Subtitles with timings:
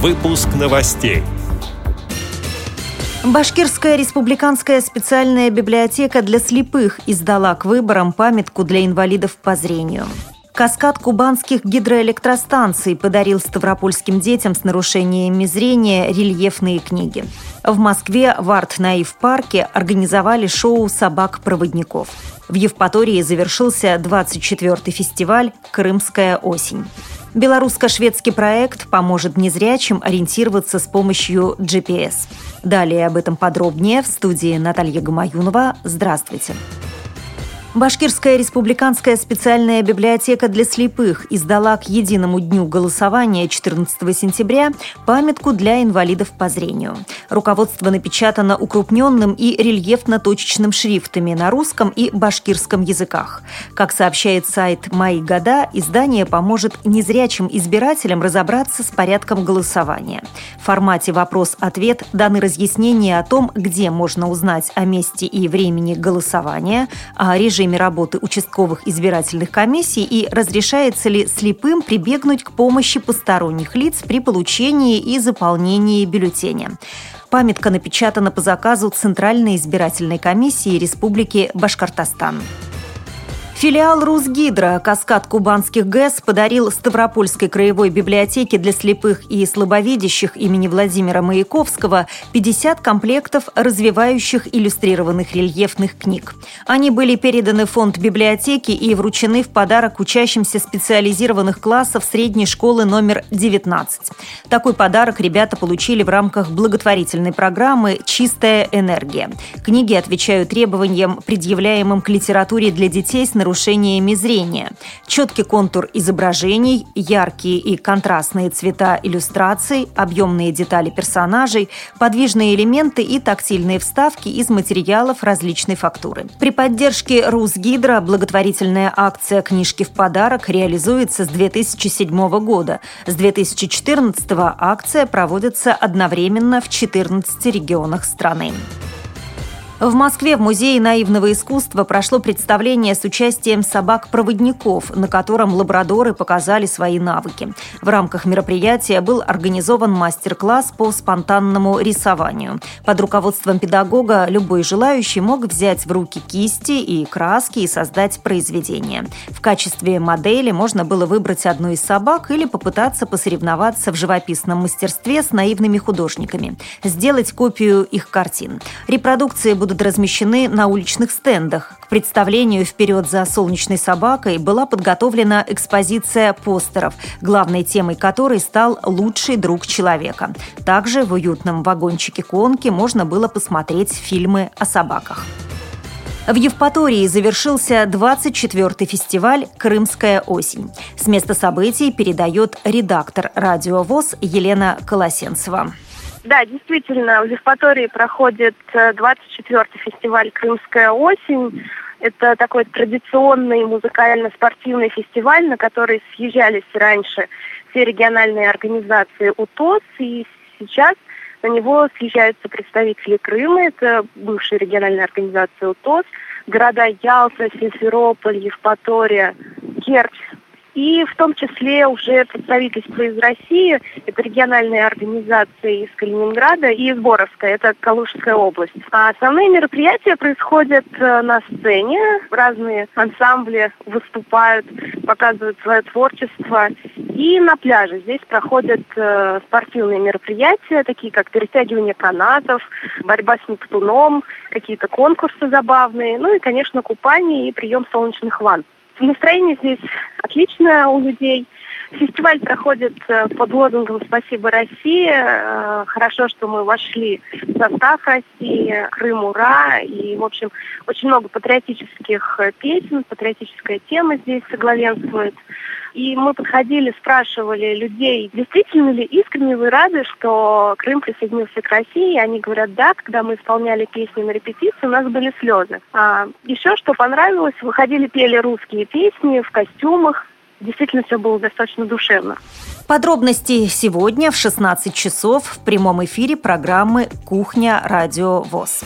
[0.00, 1.22] Выпуск новостей.
[3.22, 10.06] Башкирская республиканская специальная библиотека для слепых издала к выборам памятку для инвалидов по зрению.
[10.54, 17.26] Каскад кубанских гидроэлектростанций подарил ставропольским детям с нарушениями зрения рельефные книги.
[17.62, 22.08] В Москве в Арт-Наив-парке организовали шоу «Собак-проводников».
[22.48, 26.86] В Евпатории завершился 24-й фестиваль «Крымская осень».
[27.34, 32.28] Белорусско-шведский проект поможет незрячим ориентироваться с помощью GPS.
[32.62, 35.76] Далее об этом подробнее в студии Наталья Гамаюнова.
[35.84, 36.30] Здравствуйте.
[36.30, 36.89] Здравствуйте.
[37.72, 44.72] Башкирская республиканская специальная библиотека для слепых издала к единому дню голосования 14 сентября
[45.06, 46.96] памятку для инвалидов по зрению.
[47.28, 53.42] Руководство напечатано укрупненным и рельефно-точечным шрифтами на русском и башкирском языках.
[53.74, 60.24] Как сообщает сайт «Мои года», издание поможет незрячим избирателям разобраться с порядком голосования.
[60.60, 66.88] В формате «Вопрос-ответ» даны разъяснения о том, где можно узнать о месте и времени голосования,
[67.14, 73.76] о режиме режиме работы участковых избирательных комиссий и разрешается ли слепым прибегнуть к помощи посторонних
[73.76, 76.78] лиц при получении и заполнении бюллетеня.
[77.28, 82.40] Памятка напечатана по заказу Центральной избирательной комиссии Республики Башкортостан.
[83.60, 91.20] Филиал Русгидро «Каскад кубанских ГЭС» подарил Ставропольской краевой библиотеке для слепых и слабовидящих имени Владимира
[91.20, 96.36] Маяковского 50 комплектов развивающих иллюстрированных рельефных книг.
[96.64, 102.86] Они были переданы в фонд библиотеки и вручены в подарок учащимся специализированных классов средней школы
[102.86, 104.08] номер 19.
[104.48, 109.30] Такой подарок ребята получили в рамках благотворительной программы «Чистая энергия».
[109.62, 114.70] Книги отвечают требованиям, предъявляемым к литературе для детей с нарушением нарушениями зрения.
[115.08, 123.80] Четкий контур изображений, яркие и контрастные цвета иллюстраций, объемные детали персонажей, подвижные элементы и тактильные
[123.80, 126.26] вставки из материалов различной фактуры.
[126.38, 132.78] При поддержке Русгидро благотворительная акция «Книжки в подарок» реализуется с 2007 года.
[133.06, 134.26] С 2014
[134.58, 138.52] акция проводится одновременно в 14 регионах страны.
[139.80, 146.66] В Москве в Музее наивного искусства прошло представление с участием собак-проводников, на котором лабрадоры показали
[146.66, 147.54] свои навыки.
[147.80, 152.60] В рамках мероприятия был организован мастер-класс по спонтанному рисованию.
[152.84, 159.06] Под руководством педагога любой желающий мог взять в руки кисти и краски и создать произведение.
[159.28, 165.22] В качестве модели можно было выбрать одну из собак или попытаться посоревноваться в живописном мастерстве
[165.22, 168.60] с наивными художниками, сделать копию их картин.
[168.86, 171.78] Репродукции будут будут размещены на уличных стендах.
[171.80, 179.36] К представлению «Вперед за солнечной собакой» была подготовлена экспозиция постеров, главной темой которой стал «Лучший
[179.36, 180.34] друг человека».
[180.66, 185.24] Также в уютном вагончике конки можно было посмотреть фильмы о собаках.
[186.26, 190.72] В Евпатории завершился 24-й фестиваль «Крымская осень».
[190.96, 195.72] С места событий передает редактор «Радио ВОЗ» Елена Колосенцева.
[196.24, 201.64] Да, действительно, в Евпатории проходит 24-й э, фестиваль «Крымская осень».
[202.00, 207.26] Это такой традиционный музыкально-спортивный фестиваль, на который съезжались раньше
[207.70, 210.26] все региональные организации УТОС, и
[210.58, 210.94] сейчас
[211.42, 216.04] на него съезжаются представители Крыма, это бывшая региональная организация УТОС,
[216.46, 219.34] города Ялта, Симферополь, Евпатория,
[219.84, 220.20] Керчь,
[220.74, 226.98] и в том числе уже представительство из России, это региональные организации из Калининграда и из
[226.98, 228.72] Боровска, это Калужская область.
[228.90, 232.00] А основные мероприятия происходят э, на сцене,
[232.30, 234.66] разные ансамбли выступают,
[235.06, 236.68] показывают свое творчество.
[236.96, 242.62] И на пляже здесь проходят э, спортивные мероприятия, такие как перетягивание канатов,
[243.02, 248.64] борьба с Нептуном, какие-то конкурсы забавные, ну и, конечно, купание и прием солнечных ванн.
[249.00, 249.78] Настроение здесь
[250.22, 251.46] отличное у людей.
[251.90, 255.10] Фестиваль проходит э, под лозунгом «Спасибо России».
[255.10, 259.80] Э, хорошо, что мы вошли в состав России, Крым, ура.
[259.80, 260.50] И, в общем,
[260.86, 265.34] очень много патриотических э, песен, патриотическая тема здесь соглавенствует.
[265.94, 272.14] И мы подходили, спрашивали людей, действительно ли искренне вы рады, что Крым присоединился к России.
[272.14, 275.80] И они говорят, да, когда мы исполняли песни на репетиции, у нас были слезы.
[275.92, 280.26] А еще что понравилось, выходили, пели русские песни в костюмах.
[280.60, 282.36] Действительно, все было достаточно душевно.
[282.86, 287.80] Подробности сегодня в 16 часов в прямом эфире программы «Кухня.
[287.84, 288.84] Радио ВОЗ».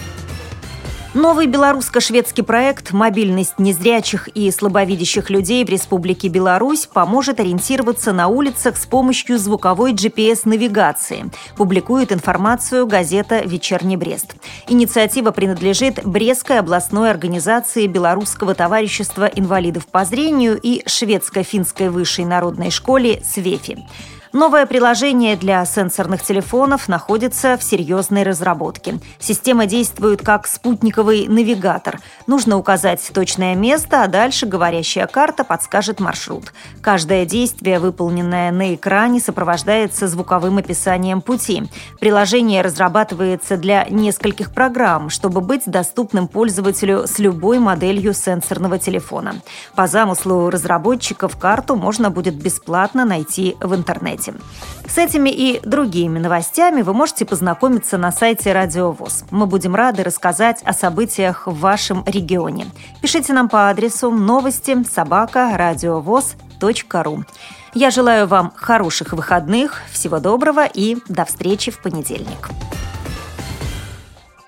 [1.15, 8.77] Новый белорусско-шведский проект «Мобильность незрячих и слабовидящих людей в Республике Беларусь» поможет ориентироваться на улицах
[8.77, 14.35] с помощью звуковой GPS-навигации, публикует информацию газета «Вечерний Брест».
[14.67, 23.23] Инициатива принадлежит Брестской областной организации Белорусского товарищества инвалидов по зрению и Шведско-финской высшей народной школе
[23.25, 23.87] «Свефи».
[24.35, 28.99] Новое приложение для сенсорных телефонов находится в серьезной разработке.
[29.21, 32.01] Система действует как спутниковый навигатор.
[32.27, 36.53] Нужно указать точное место, а дальше говорящая карта подскажет маршрут.
[36.81, 41.63] Каждое действие, выполненное на экране, сопровождается звуковым описанием пути.
[42.01, 49.37] Приложение разрабатывается для нескольких программ, чтобы быть доступным пользователю с любой моделью сенсорного телефона.
[49.77, 54.35] По замыслу разработчиков карту можно будет бесплатно найти в интернете интернете.
[54.87, 59.25] С этими и другими новостями вы можете познакомиться на сайте Радио ВОЗ.
[59.31, 62.67] Мы будем рады рассказать о событиях в вашем регионе.
[63.01, 65.57] Пишите нам по адресу новости собака
[67.03, 67.25] ру.
[67.75, 72.51] Я желаю вам хороших выходных, всего доброго и до встречи в понедельник.